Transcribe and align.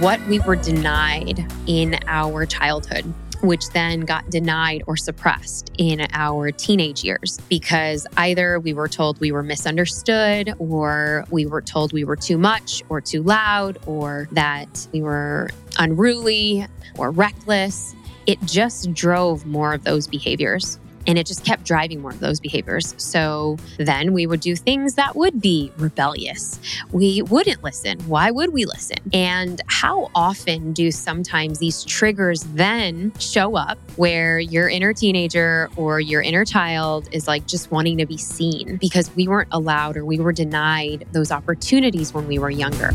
what 0.00 0.20
we 0.26 0.40
were 0.40 0.56
denied 0.56 1.44
in 1.66 1.98
our 2.06 2.44
childhood 2.46 3.12
which 3.42 3.68
then 3.70 4.00
got 4.00 4.28
denied 4.30 4.82
or 4.86 4.96
suppressed 4.96 5.70
in 5.78 6.06
our 6.12 6.50
teenage 6.50 7.04
years 7.04 7.38
because 7.48 8.06
either 8.16 8.58
we 8.58 8.72
were 8.72 8.88
told 8.88 9.20
we 9.20 9.30
were 9.30 9.42
misunderstood 9.42 10.52
or 10.58 11.24
we 11.30 11.46
were 11.46 11.62
told 11.62 11.92
we 11.92 12.04
were 12.04 12.16
too 12.16 12.38
much 12.38 12.82
or 12.88 13.00
too 13.00 13.22
loud 13.22 13.78
or 13.86 14.28
that 14.32 14.88
we 14.92 15.02
were 15.02 15.50
unruly 15.78 16.66
or 16.96 17.10
reckless. 17.10 17.94
It 18.26 18.40
just 18.42 18.92
drove 18.92 19.46
more 19.46 19.72
of 19.72 19.84
those 19.84 20.06
behaviors. 20.06 20.78
And 21.08 21.18
it 21.18 21.26
just 21.26 21.44
kept 21.44 21.64
driving 21.64 22.00
more 22.00 22.12
of 22.12 22.20
those 22.20 22.38
behaviors. 22.38 22.94
So 22.98 23.56
then 23.78 24.12
we 24.12 24.26
would 24.26 24.40
do 24.40 24.54
things 24.54 24.94
that 24.94 25.16
would 25.16 25.40
be 25.40 25.72
rebellious. 25.78 26.60
We 26.92 27.22
wouldn't 27.22 27.64
listen. 27.64 27.98
Why 28.00 28.30
would 28.30 28.52
we 28.52 28.64
listen? 28.64 28.98
And 29.12 29.60
how 29.66 30.10
often 30.14 30.72
do 30.72 30.92
sometimes 30.92 31.58
these 31.58 31.82
triggers 31.84 32.42
then 32.54 33.12
show 33.18 33.56
up 33.56 33.78
where 33.96 34.38
your 34.38 34.68
inner 34.68 34.92
teenager 34.92 35.70
or 35.76 35.98
your 35.98 36.22
inner 36.22 36.44
child 36.44 37.08
is 37.10 37.26
like 37.26 37.46
just 37.46 37.70
wanting 37.70 37.98
to 37.98 38.06
be 38.06 38.18
seen 38.18 38.76
because 38.76 39.10
we 39.16 39.26
weren't 39.26 39.48
allowed 39.50 39.96
or 39.96 40.04
we 40.04 40.18
were 40.20 40.32
denied 40.32 41.06
those 41.12 41.32
opportunities 41.32 42.12
when 42.12 42.28
we 42.28 42.38
were 42.38 42.50
younger? 42.50 42.92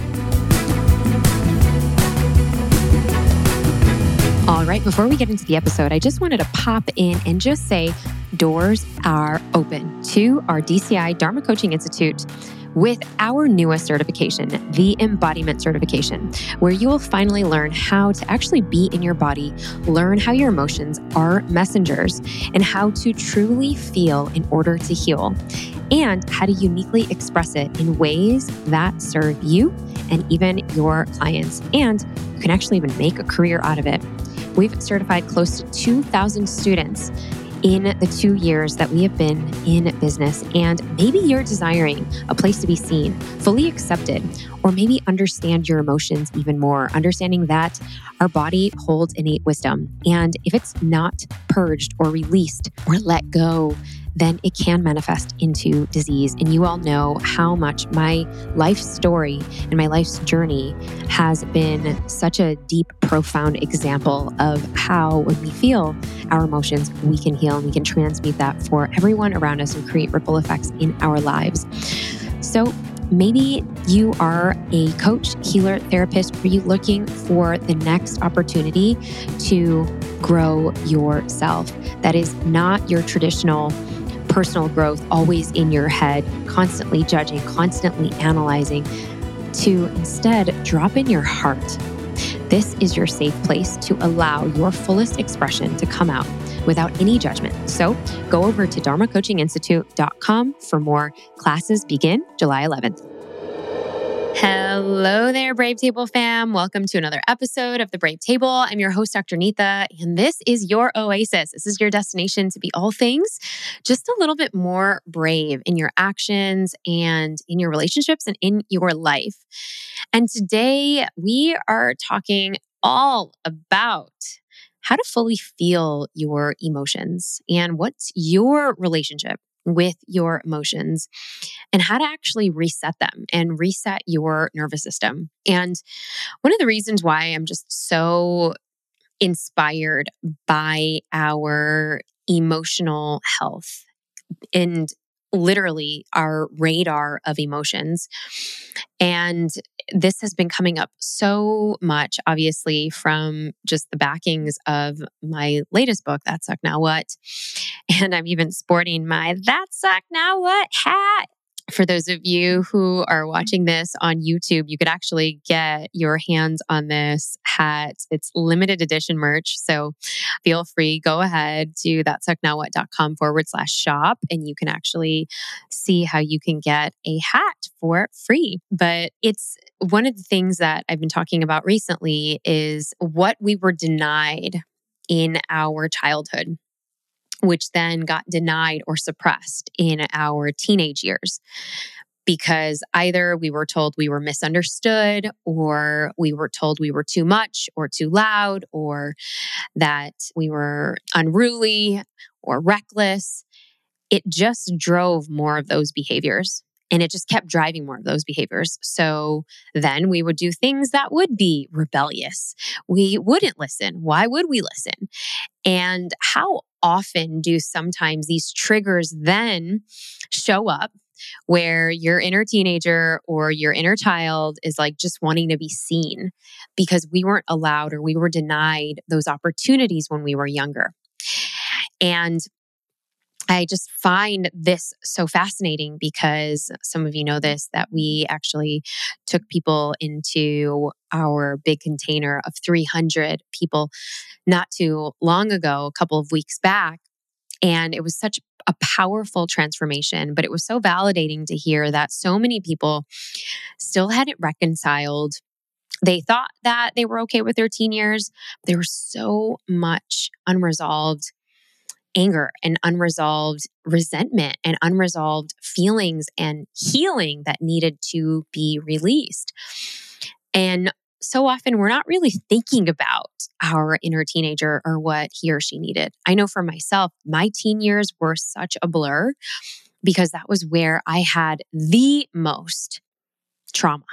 All 4.64 4.70
right, 4.70 4.82
before 4.82 5.10
we 5.10 5.18
get 5.18 5.30
into 5.30 5.44
the 5.44 5.58
episode, 5.58 5.92
I 5.92 6.00
just 6.00 6.22
wanted 6.22 6.40
to 6.40 6.46
pop 6.54 6.90
in 6.96 7.20
and 7.26 7.42
just 7.42 7.68
say 7.68 7.94
doors 8.38 8.86
are 9.04 9.42
open 9.54 10.02
to 10.04 10.42
our 10.48 10.62
DCI 10.62 11.18
Dharma 11.18 11.42
Coaching 11.42 11.74
Institute 11.74 12.26
with 12.74 12.98
our 13.20 13.50
newest 13.50 13.86
certification, 13.86 14.48
the 14.72 14.96
Embodiment 15.02 15.62
Certification, 15.62 16.32
where 16.60 16.72
you 16.72 16.88
will 16.88 16.98
finally 16.98 17.44
learn 17.44 17.72
how 17.72 18.14
to 18.14 18.32
actually 18.32 18.62
be 18.62 18.90
in 18.94 19.02
your 19.02 19.14
body, 19.14 19.54
learn 19.82 20.18
how 20.18 20.32
your 20.32 20.48
emotions 20.48 21.02
are 21.14 21.42
messengers, 21.50 22.20
and 22.54 22.64
how 22.64 22.90
to 22.92 23.12
truly 23.12 23.76
feel 23.76 24.32
in 24.34 24.48
order 24.50 24.78
to 24.78 24.94
heal, 24.94 25.36
and 25.92 26.30
how 26.30 26.46
to 26.46 26.54
uniquely 26.54 27.06
express 27.12 27.54
it 27.56 27.82
in 27.82 27.98
ways 27.98 28.48
that 28.68 29.02
serve 29.02 29.44
you 29.44 29.76
and 30.10 30.24
even 30.32 30.60
your 30.70 31.06
clients. 31.18 31.62
And 31.74 32.02
you 32.36 32.40
can 32.40 32.50
actually 32.50 32.78
even 32.78 32.98
make 32.98 33.20
a 33.20 33.26
career 33.26 33.60
out 33.62 33.78
of 33.78 33.86
it. 33.86 34.02
We've 34.56 34.82
certified 34.82 35.28
close 35.28 35.62
to 35.62 35.70
2,000 35.72 36.48
students 36.48 37.12
in 37.64 37.98
the 38.00 38.08
two 38.08 38.36
years 38.36 38.76
that 38.76 38.90
we 38.90 39.04
have 39.04 39.18
been 39.18 39.52
in 39.66 39.98
business. 40.00 40.44
And 40.54 40.82
maybe 40.98 41.20
you're 41.20 41.44
desiring 41.44 42.06
a 42.28 42.36
place 42.36 42.60
to 42.60 42.68
be 42.68 42.76
seen, 42.76 43.14
fully 43.40 43.68
accepted, 43.68 44.22
or 44.64 44.72
maybe 44.72 45.02
understand 45.08 45.68
your 45.68 45.80
emotions 45.80 46.30
even 46.36 46.60
more, 46.60 46.92
understanding 46.94 47.46
that 47.48 47.80
our 48.20 48.28
body 48.28 48.72
holds 48.80 49.14
innate 49.14 49.44
wisdom. 49.46 49.90
And 50.06 50.36
if 50.44 50.54
it's 50.54 50.80
not 50.82 51.26
purged 51.48 51.94
or 52.00 52.10
released 52.10 52.70
or 52.86 53.00
let 53.00 53.32
go, 53.32 53.76
then 54.16 54.40
it 54.44 54.54
can 54.54 54.84
manifest 54.84 55.34
into 55.40 55.86
disease. 55.88 56.34
And 56.36 56.54
you 56.54 56.66
all 56.66 56.78
know 56.78 57.18
how 57.24 57.56
much 57.56 57.88
my 57.92 58.26
life 58.56 58.78
story 58.78 59.40
and 59.64 59.76
my 59.76 59.88
life's 59.88 60.20
journey 60.20 60.76
has 61.10 61.44
been 61.46 61.98
such 62.08 62.40
a 62.40 62.56
deep, 62.68 62.92
profound 63.02 63.62
example 63.62 64.34
of 64.40 64.64
how, 64.76 65.20
when 65.20 65.40
we 65.42 65.50
feel 65.50 65.96
our 66.32 66.44
emotions, 66.44 66.92
we 67.04 67.18
can 67.18 67.36
heal 67.36 67.58
and 67.58 67.66
we 67.66 67.72
can 67.72 67.84
transmute 67.84 68.38
that 68.38 68.62
for 68.64 68.90
everyone 68.96 69.34
around 69.34 69.62
us 69.62 69.76
and 69.76 69.88
create 69.90 70.12
ripple 70.12 70.38
effects 70.38 70.72
in 70.80 70.96
our 71.02 71.20
lives. 71.20 71.66
So, 72.42 72.74
Maybe 73.12 73.64
you 73.88 74.12
are 74.20 74.56
a 74.72 74.92
coach, 74.94 75.36
healer, 75.46 75.78
therapist. 75.78 76.36
Are 76.44 76.48
you 76.48 76.62
looking 76.62 77.06
for 77.06 77.60
the 77.60 77.76
next 77.76 78.20
opportunity 78.24 78.98
to 79.40 79.86
grow 80.20 80.72
yourself? 80.86 81.72
That 82.02 82.16
is 82.16 82.34
not 82.46 82.90
your 82.90 83.04
traditional 83.04 83.72
personal 84.34 84.68
growth 84.68 85.06
always 85.12 85.52
in 85.52 85.72
your 85.72 85.88
head, 85.88 86.26
constantly 86.48 87.04
judging, 87.04 87.40
constantly 87.42 88.12
analyzing, 88.20 88.84
to 89.54 89.86
instead 89.96 90.52
drop 90.64 90.98
in 90.98 91.08
your 91.08 91.22
heart. 91.22 91.64
This 92.50 92.74
is 92.80 92.98
your 92.98 93.06
safe 93.06 93.36
place 93.44 93.78
to 93.78 93.96
allow 94.04 94.46
your 94.46 94.72
fullest 94.72 95.20
expression 95.20 95.78
to 95.78 95.86
come 95.86 96.10
out 96.10 96.28
without 96.66 97.00
any 97.00 97.20
judgment. 97.20 97.70
So 97.70 97.96
go 98.32 98.44
over 98.44 98.66
to 98.66 98.82
dharmacoachinginstitute.com 98.82 100.56
for 100.56 100.80
more. 100.80 101.14
Classes 101.38 101.86
begin 101.86 102.26
July 102.38 102.64
11th. 102.64 103.13
Hello 104.36 105.32
there, 105.32 105.54
Brave 105.54 105.78
Table 105.78 106.08
fam. 106.08 106.54
Welcome 106.54 106.86
to 106.86 106.98
another 106.98 107.22
episode 107.28 107.80
of 107.82 107.92
the 107.92 107.98
Brave 107.98 108.20
Table. 108.20 108.48
I'm 108.48 108.80
your 108.80 108.92
host, 108.92 109.14
Dr. 109.14 109.38
Neeta, 109.38 109.86
and 110.00 110.18
this 110.18 110.40
is 110.48 110.70
your 110.70 110.92
oasis. 110.96 111.52
This 111.52 111.66
is 111.68 111.80
your 111.80 111.90
destination 111.90 112.50
to 112.50 112.60
be 112.60 112.72
all 112.74 112.92
things 112.92 113.40
just 113.86 114.08
a 114.08 114.16
little 114.18 114.36
bit 114.36 114.54
more 114.54 115.02
brave 115.08 115.62
in 115.66 115.78
your 115.78 115.92
actions 115.98 116.74
and 116.86 117.38
in 117.48 117.60
your 117.60 117.70
relationships 117.70 118.26
and 118.28 118.38
in 118.42 118.62
your 118.70 118.92
life. 118.92 119.36
And 120.12 120.28
today 120.30 121.06
we 121.16 121.56
are 121.68 121.94
talking 121.96 122.56
all 122.82 123.34
about 123.46 124.12
how 124.82 124.96
to 124.96 125.04
fully 125.06 125.38
feel 125.38 126.08
your 126.14 126.56
emotions 126.60 127.40
and 127.50 127.78
what's 127.78 128.12
your 128.16 128.76
relationship 128.78 129.40
with 129.66 129.96
your 130.08 130.42
emotions 130.44 131.08
and 131.72 131.82
how 131.82 131.98
to 131.98 132.06
actually 132.06 132.50
reset 132.50 132.96
them 133.00 133.26
and 133.32 133.60
reset 133.60 134.02
your 134.06 134.50
nervous 134.54 134.84
system. 134.84 135.30
And 135.48 135.76
one 136.42 136.54
of 136.54 136.60
the 136.60 136.66
reasons 136.66 137.04
why 137.04 137.26
I'm 137.26 137.46
just 137.46 137.66
so 137.70 138.54
inspired 139.20 140.10
by 140.48 141.00
our 141.12 142.02
emotional 142.28 143.22
health 143.40 143.84
and 144.54 144.90
literally 145.32 146.06
our 146.14 146.48
radar 146.58 147.20
of 147.26 147.40
emotions. 147.40 148.08
And 149.00 149.50
this 149.92 150.22
has 150.22 150.34
been 150.34 150.50
coming 150.50 150.78
up 150.78 150.92
so 151.00 151.76
much, 151.82 152.20
obviously, 152.28 152.90
from 152.90 153.52
just 153.66 153.90
the 153.92 153.98
backings 153.98 154.58
of 154.68 155.00
my 155.22 155.62
latest 155.72 156.06
book, 156.06 156.22
That 156.26 156.44
Suck 156.44 156.60
Now 156.64 156.80
What. 156.80 157.16
And 158.02 158.16
I'm 158.16 158.28
even 158.28 158.52
sporting 158.52 159.08
my 159.08 159.36
That 159.44 159.68
Suck 159.72 160.04
Now 160.12 160.40
What 160.40 160.68
hat 160.86 161.28
for 161.72 161.86
those 161.86 162.08
of 162.08 162.20
you 162.24 162.64
who 162.64 163.06
are 163.08 163.26
watching 163.26 163.66
this 163.66 163.94
on 164.02 164.22
YouTube, 164.22 164.66
you 164.68 164.78
could 164.78 164.88
actually 164.88 165.40
get 165.46 165.90
your 165.94 166.20
hands 166.28 166.62
on 166.70 166.88
this 166.88 167.38
hat. 167.46 167.96
It's 168.12 168.32
limited 168.36 168.82
edition 168.82 169.18
merch. 169.18 169.58
So 169.58 169.94
feel 170.44 170.66
free, 170.66 171.00
go 171.00 171.22
ahead 171.22 171.76
to 171.78 172.04
thatsucknowwhat.com 172.04 173.16
forward 173.16 173.48
slash 173.48 173.72
shop, 173.72 174.20
and 174.30 174.48
you 174.48 174.56
can 174.56 174.68
actually 174.68 175.28
see 175.72 176.04
how 176.04 176.20
you 176.20 176.40
can 176.40 176.60
get 176.60 176.94
a 177.06 177.20
hat 177.32 177.70
for 177.80 178.10
free. 178.26 178.60
But 178.72 179.12
it's 179.22 179.58
one 179.80 180.06
of 180.06 180.18
the 180.18 180.24
things 180.24 180.58
that 180.58 180.84
I've 180.90 181.00
been 181.00 181.10
talking 181.10 181.44
about 181.44 181.66
recently 181.66 182.40
is 182.44 182.94
what 183.00 183.38
we 183.40 183.56
were 183.56 183.74
denied 183.74 184.60
in 185.10 185.38
our 185.50 185.90
childhood 185.90 186.58
which 187.44 187.72
then 187.72 188.02
got 188.02 188.24
denied 188.30 188.82
or 188.88 188.96
suppressed 188.96 189.70
in 189.78 190.06
our 190.14 190.52
teenage 190.52 191.04
years 191.04 191.40
because 192.26 192.82
either 192.94 193.36
we 193.36 193.52
were 193.52 193.66
told 193.66 193.94
we 193.98 194.10
were 194.10 194.20
misunderstood 194.20 195.30
or 195.46 196.12
we 196.18 196.34
were 196.34 196.50
told 196.50 196.80
we 196.80 196.92
were 196.92 197.04
too 197.04 197.26
much 197.26 197.70
or 197.76 197.88
too 197.88 198.10
loud 198.10 198.66
or 198.72 199.14
that 199.76 200.14
we 200.36 200.50
were 200.50 200.98
unruly 201.14 202.02
or 202.42 202.62
reckless. 202.62 203.44
It 204.10 204.24
just 204.28 204.74
drove 204.78 205.30
more 205.30 205.58
of 205.58 205.68
those 205.68 205.92
behaviors. 205.92 206.64
And 206.92 207.02
it 207.02 207.10
just 207.10 207.28
kept 207.28 207.48
driving 207.48 207.88
more 207.88 207.98
of 207.98 208.04
those 208.04 208.24
behaviors. 208.24 208.78
So 208.84 209.46
then 209.74 210.10
we 210.10 210.22
would 210.22 210.36
do 210.36 210.52
things 210.52 210.92
that 210.92 211.12
would 211.12 211.36
be 211.36 211.68
rebellious. 211.72 212.54
We 212.88 213.18
wouldn't 213.18 213.58
listen. 213.58 214.04
Why 214.04 214.28
would 214.28 214.46
we 214.48 214.62
listen? 214.62 215.10
And 215.66 216.12
how 216.22 216.62
often 216.84 217.42
do 217.42 217.60
sometimes 217.60 218.28
these 218.28 218.52
triggers 218.52 219.16
then 219.20 219.82
show 220.32 220.70
up 220.70 220.92
where 221.46 221.90
your 221.90 222.20
inner 222.20 222.44
teenager 222.46 223.22
or 223.28 223.50
your 223.50 223.72
inner 223.74 223.96
child 223.96 224.58
is 224.62 224.78
like 224.78 224.98
just 224.98 225.20
wanting 225.22 225.50
to 225.50 225.58
be 225.58 225.70
seen 225.70 226.32
because 226.76 227.08
we 227.12 227.24
weren't 227.24 227.46
allowed 227.48 227.94
or 227.94 228.02
we 228.02 228.16
were 228.16 228.30
denied 228.30 228.96
those 229.08 229.28
opportunities 229.28 230.08
when 230.10 230.24
we 230.24 230.36
were 230.36 230.48
younger. 230.48 230.92
And 232.02 232.42
I 233.54 233.66
just 233.66 233.90
find 233.92 234.50
this 234.54 234.94
so 235.04 235.28
fascinating 235.28 235.98
because 236.00 236.72
some 236.82 237.06
of 237.06 237.16
you 237.16 237.24
know 237.24 237.40
this 237.40 237.70
that 237.74 237.90
we 237.92 238.26
actually 238.30 238.82
took 239.28 239.48
people 239.50 239.94
into 240.00 240.92
our 241.12 241.58
big 241.58 241.80
container 241.80 242.42
of 242.46 242.54
300 242.66 243.44
people 243.52 243.90
not 244.48 244.70
too 244.72 245.12
long 245.22 245.52
ago, 245.52 245.86
a 245.86 245.92
couple 245.92 246.20
of 246.20 246.32
weeks 246.32 246.60
back. 246.60 247.00
And 247.62 247.96
it 247.96 248.04
was 248.04 248.18
such 248.18 248.40
a 248.68 248.74
powerful 248.82 249.48
transformation, 249.48 250.34
but 250.34 250.46
it 250.46 250.52
was 250.52 250.66
so 250.66 250.80
validating 250.80 251.46
to 251.46 251.56
hear 251.56 251.92
that 251.92 252.12
so 252.12 252.40
many 252.40 252.60
people 252.60 253.06
still 253.78 254.10
hadn't 254.10 254.38
reconciled 254.40 255.34
they 256.06 256.20
thought 256.20 256.50
that 256.64 256.92
they 256.98 257.06
were 257.06 257.20
okay 257.22 257.42
with 257.42 257.56
their 257.56 257.70
teen 257.70 257.94
years. 257.94 258.30
There 258.66 258.78
was 258.78 258.92
so 258.92 259.58
much 259.70 260.30
unresolved 260.46 261.32
anger 262.16 262.52
and 262.64 262.80
unresolved 262.84 263.68
resentment 263.86 264.58
and 264.64 264.78
unresolved 264.82 265.54
feelings 265.62 266.28
and 266.38 266.68
healing 266.74 267.44
that 267.46 267.62
needed 267.62 267.98
to 268.12 268.46
be 268.52 268.80
released. 268.84 269.54
And 270.54 270.94
so 271.22 271.48
often 271.48 271.78
we're 271.78 271.90
not 271.90 272.08
really 272.08 272.34
thinking 272.50 272.90
about 272.90 273.32
our 273.62 273.98
inner 274.04 274.26
teenager 274.26 274.82
or 274.86 275.00
what 275.00 275.30
he 275.34 275.52
or 275.52 275.62
she 275.62 275.80
needed. 275.80 276.14
I 276.28 276.36
know 276.36 276.48
for 276.48 276.62
myself, 276.62 277.14
my 277.26 277.50
teen 277.54 277.82
years 277.82 278.14
were 278.20 278.36
such 278.36 278.78
a 278.82 278.88
blur 278.88 279.34
because 280.04 280.32
that 280.32 280.50
was 280.50 280.66
where 280.66 281.02
I 281.08 281.22
had 281.22 281.60
the 281.72 282.28
most 282.34 283.02
trauma, 283.74 284.04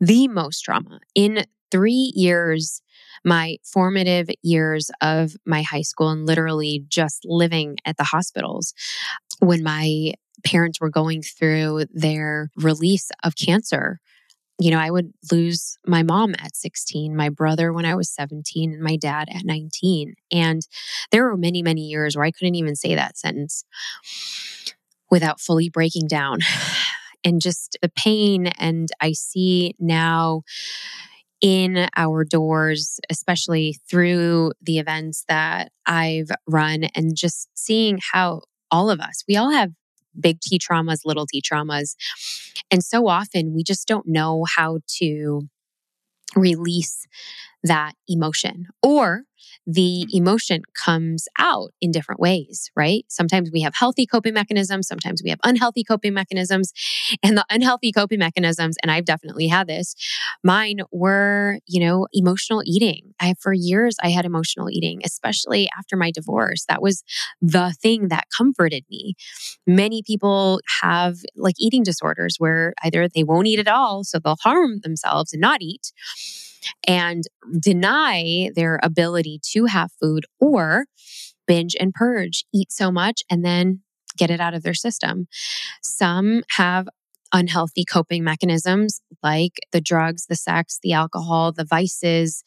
the 0.00 0.26
most 0.28 0.60
trauma. 0.62 1.00
In 1.14 1.46
three 1.70 2.12
years, 2.14 2.82
my 3.24 3.56
formative 3.64 4.28
years 4.42 4.90
of 5.00 5.36
my 5.46 5.62
high 5.62 5.82
school 5.82 6.10
and 6.10 6.26
literally 6.26 6.84
just 6.88 7.24
living 7.24 7.76
at 7.84 7.96
the 7.96 8.04
hospitals 8.04 8.74
when 9.40 9.62
my 9.62 10.12
parents 10.44 10.80
were 10.80 10.90
going 10.90 11.22
through 11.22 11.84
their 11.92 12.50
release 12.56 13.10
of 13.22 13.36
cancer. 13.36 14.00
You 14.58 14.70
know, 14.70 14.78
I 14.78 14.90
would 14.90 15.12
lose 15.30 15.76
my 15.86 16.02
mom 16.02 16.34
at 16.38 16.54
16, 16.54 17.16
my 17.16 17.28
brother 17.28 17.72
when 17.72 17.84
I 17.84 17.94
was 17.94 18.10
17, 18.10 18.72
and 18.72 18.82
my 18.82 18.96
dad 18.96 19.28
at 19.32 19.44
19. 19.44 20.14
And 20.30 20.62
there 21.10 21.24
were 21.24 21.36
many, 21.36 21.62
many 21.62 21.82
years 21.82 22.16
where 22.16 22.24
I 22.24 22.30
couldn't 22.30 22.54
even 22.54 22.76
say 22.76 22.94
that 22.94 23.16
sentence 23.16 23.64
without 25.10 25.40
fully 25.40 25.68
breaking 25.68 26.08
down. 26.08 26.40
And 27.24 27.40
just 27.40 27.78
the 27.80 27.88
pain. 27.88 28.48
And 28.58 28.88
I 29.00 29.12
see 29.12 29.76
now 29.78 30.42
in 31.42 31.88
our 31.96 32.24
doors, 32.24 33.00
especially 33.10 33.78
through 33.90 34.52
the 34.62 34.78
events 34.78 35.24
that 35.28 35.72
I've 35.84 36.30
run, 36.46 36.84
and 36.94 37.16
just 37.16 37.48
seeing 37.54 37.98
how 38.12 38.42
all 38.70 38.90
of 38.90 39.00
us, 39.00 39.24
we 39.28 39.36
all 39.36 39.50
have 39.50 39.72
big 40.18 40.40
T 40.40 40.58
traumas, 40.58 41.00
little 41.04 41.26
T 41.26 41.42
traumas. 41.42 41.96
And 42.70 42.84
so 42.84 43.08
often 43.08 43.52
we 43.54 43.64
just 43.64 43.88
don't 43.88 44.06
know 44.06 44.46
how 44.56 44.78
to 45.00 45.42
release 46.36 47.06
that 47.64 47.92
emotion 48.08 48.66
or 48.82 49.22
the 49.66 50.06
emotion 50.12 50.62
comes 50.74 51.26
out 51.38 51.70
in 51.80 51.90
different 51.90 52.20
ways, 52.20 52.70
right? 52.76 53.04
Sometimes 53.08 53.50
we 53.52 53.60
have 53.62 53.74
healthy 53.74 54.06
coping 54.06 54.34
mechanisms, 54.34 54.88
sometimes 54.88 55.22
we 55.22 55.30
have 55.30 55.38
unhealthy 55.44 55.84
coping 55.84 56.14
mechanisms. 56.14 56.72
And 57.22 57.36
the 57.36 57.44
unhealthy 57.50 57.92
coping 57.92 58.18
mechanisms, 58.18 58.76
and 58.82 58.90
I've 58.90 59.04
definitely 59.04 59.46
had 59.48 59.66
this, 59.66 59.94
mine 60.42 60.80
were, 60.90 61.58
you 61.66 61.80
know, 61.80 62.06
emotional 62.12 62.62
eating. 62.64 63.14
I 63.20 63.34
for 63.40 63.52
years 63.52 63.96
I 64.02 64.10
had 64.10 64.24
emotional 64.24 64.70
eating, 64.70 65.00
especially 65.04 65.68
after 65.78 65.96
my 65.96 66.10
divorce. 66.10 66.64
That 66.68 66.82
was 66.82 67.04
the 67.40 67.74
thing 67.80 68.08
that 68.08 68.26
comforted 68.36 68.84
me. 68.90 69.14
Many 69.66 70.02
people 70.02 70.60
have 70.82 71.16
like 71.36 71.54
eating 71.58 71.82
disorders 71.82 72.36
where 72.38 72.74
either 72.82 73.08
they 73.08 73.24
won't 73.24 73.46
eat 73.46 73.58
at 73.58 73.68
all, 73.68 74.04
so 74.04 74.18
they'll 74.18 74.36
harm 74.42 74.80
themselves 74.80 75.32
and 75.32 75.40
not 75.40 75.62
eat 75.62 75.92
and 76.86 77.24
deny 77.60 78.50
their 78.54 78.78
ability 78.82 79.40
to 79.52 79.66
have 79.66 79.90
food 80.00 80.24
or 80.40 80.86
binge 81.46 81.76
and 81.78 81.92
purge, 81.92 82.44
eat 82.52 82.70
so 82.72 82.90
much 82.90 83.22
and 83.30 83.44
then 83.44 83.80
get 84.16 84.30
it 84.30 84.40
out 84.40 84.54
of 84.54 84.62
their 84.62 84.74
system. 84.74 85.26
Some 85.82 86.42
have 86.56 86.88
unhealthy 87.32 87.84
coping 87.84 88.22
mechanisms 88.22 89.00
like 89.22 89.58
the 89.72 89.80
drugs, 89.80 90.26
the 90.26 90.36
sex, 90.36 90.78
the 90.82 90.92
alcohol, 90.92 91.50
the 91.50 91.64
vices, 91.64 92.44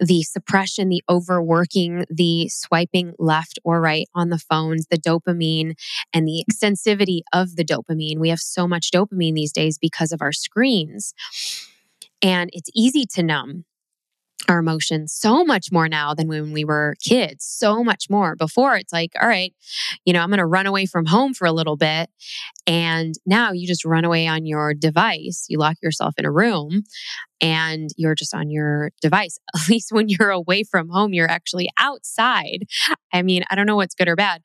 the 0.00 0.22
suppression, 0.22 0.88
the 0.88 1.02
overworking, 1.08 2.04
the 2.10 2.48
swiping 2.48 3.12
left 3.18 3.58
or 3.64 3.80
right 3.80 4.08
on 4.14 4.30
the 4.30 4.38
phones, 4.38 4.86
the 4.90 4.98
dopamine, 4.98 5.74
and 6.12 6.26
the 6.26 6.44
extensivity 6.50 7.20
of 7.32 7.56
the 7.56 7.64
dopamine. 7.64 8.18
We 8.18 8.30
have 8.30 8.40
so 8.40 8.66
much 8.66 8.90
dopamine 8.90 9.34
these 9.34 9.52
days 9.52 9.78
because 9.78 10.10
of 10.10 10.22
our 10.22 10.32
screens. 10.32 11.14
And 12.22 12.50
it's 12.52 12.70
easy 12.74 13.06
to 13.14 13.22
numb 13.22 13.64
our 14.48 14.58
emotions 14.58 15.12
so 15.12 15.44
much 15.44 15.70
more 15.70 15.88
now 15.88 16.12
than 16.12 16.26
when 16.26 16.52
we 16.52 16.64
were 16.64 16.96
kids, 17.02 17.44
so 17.44 17.84
much 17.84 18.10
more. 18.10 18.34
Before 18.34 18.76
it's 18.76 18.92
like, 18.92 19.12
all 19.20 19.28
right, 19.28 19.54
you 20.04 20.12
know, 20.12 20.20
I'm 20.20 20.28
going 20.28 20.38
to 20.38 20.46
run 20.46 20.66
away 20.66 20.86
from 20.86 21.06
home 21.06 21.34
for 21.34 21.46
a 21.46 21.52
little 21.52 21.76
bit. 21.76 22.10
And 22.70 23.16
now 23.26 23.50
you 23.50 23.66
just 23.66 23.84
run 23.84 24.04
away 24.04 24.28
on 24.28 24.46
your 24.46 24.74
device. 24.74 25.44
You 25.48 25.58
lock 25.58 25.74
yourself 25.82 26.14
in 26.16 26.24
a 26.24 26.30
room 26.30 26.84
and 27.40 27.90
you're 27.96 28.14
just 28.14 28.32
on 28.32 28.48
your 28.48 28.92
device. 29.02 29.40
At 29.56 29.68
least 29.68 29.90
when 29.90 30.08
you're 30.08 30.30
away 30.30 30.62
from 30.62 30.88
home, 30.88 31.12
you're 31.12 31.28
actually 31.28 31.68
outside. 31.78 32.66
I 33.12 33.22
mean, 33.22 33.42
I 33.50 33.56
don't 33.56 33.66
know 33.66 33.74
what's 33.74 33.96
good 33.96 34.06
or 34.06 34.14
bad, 34.14 34.42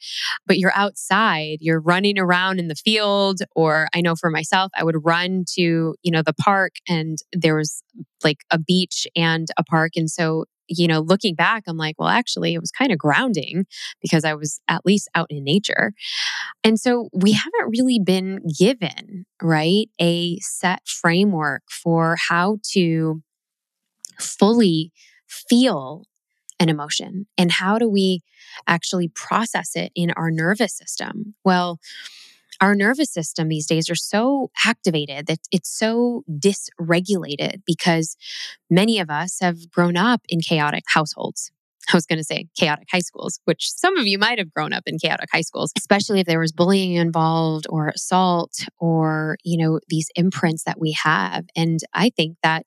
but 0.47 0.57
you're 0.57 0.73
outside, 0.73 1.57
you're 1.59 1.79
running 1.79 2.17
around 2.17 2.57
in 2.57 2.67
the 2.67 2.73
field. 2.73 3.41
Or 3.55 3.89
I 3.93 4.01
know 4.01 4.15
for 4.15 4.31
myself, 4.31 4.71
I 4.75 4.83
would 4.83 5.05
run 5.05 5.45
to, 5.53 5.61
you 6.01 6.11
know, 6.11 6.23
the 6.23 6.33
park 6.33 6.71
and 6.89 7.19
there 7.31 7.55
was 7.55 7.83
like 8.23 8.39
a 8.49 8.57
beach 8.57 9.05
and 9.15 9.47
a 9.55 9.63
park. 9.63 9.91
And 9.95 10.09
so 10.09 10.45
you 10.67 10.87
know, 10.87 10.99
looking 10.99 11.35
back, 11.35 11.63
I'm 11.67 11.77
like, 11.77 11.95
well, 11.97 12.09
actually, 12.09 12.53
it 12.53 12.59
was 12.59 12.71
kind 12.71 12.91
of 12.91 12.97
grounding 12.97 13.65
because 14.01 14.23
I 14.23 14.33
was 14.33 14.59
at 14.67 14.85
least 14.85 15.09
out 15.15 15.27
in 15.29 15.43
nature. 15.43 15.93
And 16.63 16.79
so 16.79 17.09
we 17.13 17.33
haven't 17.33 17.69
really 17.69 17.99
been 18.03 18.41
given, 18.57 19.25
right, 19.41 19.87
a 20.01 20.37
set 20.39 20.87
framework 20.87 21.63
for 21.69 22.17
how 22.29 22.57
to 22.73 23.21
fully 24.19 24.91
feel 25.27 26.05
an 26.59 26.69
emotion 26.69 27.27
and 27.37 27.51
how 27.51 27.77
do 27.77 27.89
we 27.89 28.21
actually 28.65 29.09
process 29.09 29.75
it 29.75 29.91
in 29.95 30.11
our 30.11 30.31
nervous 30.31 30.77
system? 30.77 31.35
Well, 31.43 31.79
our 32.61 32.75
nervous 32.75 33.11
system 33.11 33.49
these 33.49 33.67
days 33.67 33.89
are 33.89 33.95
so 33.95 34.49
activated 34.65 35.27
that 35.27 35.39
it's 35.51 35.69
so 35.69 36.23
dysregulated 36.29 37.61
because 37.65 38.15
many 38.69 38.99
of 38.99 39.09
us 39.09 39.37
have 39.41 39.71
grown 39.71 39.97
up 39.97 40.21
in 40.29 40.39
chaotic 40.41 40.83
households. 40.87 41.51
I 41.91 41.95
was 41.95 42.05
going 42.05 42.17
to 42.17 42.23
say 42.23 42.47
chaotic 42.57 42.87
high 42.91 42.99
schools, 42.99 43.39
which 43.45 43.71
some 43.71 43.97
of 43.97 44.07
you 44.07 44.17
might 44.17 44.39
have 44.39 44.51
grown 44.51 44.73
up 44.73 44.83
in 44.87 44.97
chaotic 44.97 45.29
high 45.31 45.41
schools, 45.41 45.71
especially 45.77 46.19
if 46.19 46.25
there 46.25 46.39
was 46.39 46.51
bullying 46.51 46.93
involved 46.93 47.67
or 47.69 47.89
assault 47.89 48.65
or, 48.79 49.37
you 49.43 49.63
know, 49.63 49.79
these 49.87 50.09
imprints 50.15 50.63
that 50.63 50.79
we 50.79 50.95
have. 51.03 51.45
And 51.55 51.79
I 51.93 52.09
think 52.09 52.37
that 52.41 52.65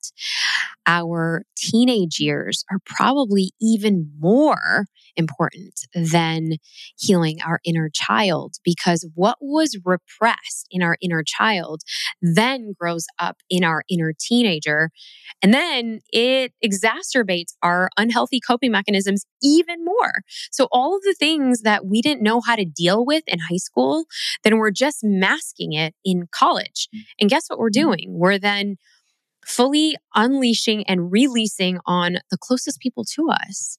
our 0.89 1.43
teenage 1.55 2.19
years 2.19 2.65
are 2.71 2.79
probably 2.83 3.51
even 3.61 4.11
more 4.19 4.87
important 5.15 5.81
than 5.93 6.53
healing 6.97 7.37
our 7.45 7.59
inner 7.63 7.91
child 7.93 8.55
because 8.63 9.07
what 9.13 9.37
was 9.39 9.77
repressed 9.85 10.65
in 10.71 10.81
our 10.81 10.97
inner 10.99 11.23
child 11.23 11.81
then 12.23 12.73
grows 12.79 13.05
up 13.19 13.37
in 13.51 13.63
our 13.63 13.83
inner 13.87 14.13
teenager. 14.19 14.89
And 15.43 15.53
then 15.53 15.99
it 16.11 16.53
exacerbates 16.65 17.53
our 17.61 17.91
unhealthy 17.95 18.39
coping 18.39 18.71
mechanisms 18.71 19.25
even 19.43 19.85
more. 19.85 20.23
So, 20.51 20.67
all 20.71 20.95
of 20.95 21.03
the 21.03 21.15
things 21.17 21.61
that 21.61 21.85
we 21.85 22.01
didn't 22.01 22.23
know 22.23 22.41
how 22.41 22.55
to 22.55 22.65
deal 22.65 23.05
with 23.05 23.23
in 23.27 23.37
high 23.39 23.57
school, 23.57 24.05
then 24.43 24.57
we're 24.57 24.71
just 24.71 24.99
masking 25.03 25.73
it 25.73 25.93
in 26.03 26.27
college. 26.31 26.89
Mm. 26.95 26.99
And 27.21 27.29
guess 27.29 27.47
what 27.47 27.59
we're 27.59 27.69
mm. 27.69 27.73
doing? 27.73 28.05
We're 28.09 28.39
then 28.39 28.77
fully 29.45 29.95
unleashing 30.15 30.83
and 30.87 31.11
releasing 31.11 31.79
on 31.85 32.17
the 32.29 32.37
closest 32.37 32.79
people 32.79 33.03
to 33.15 33.29
us, 33.29 33.77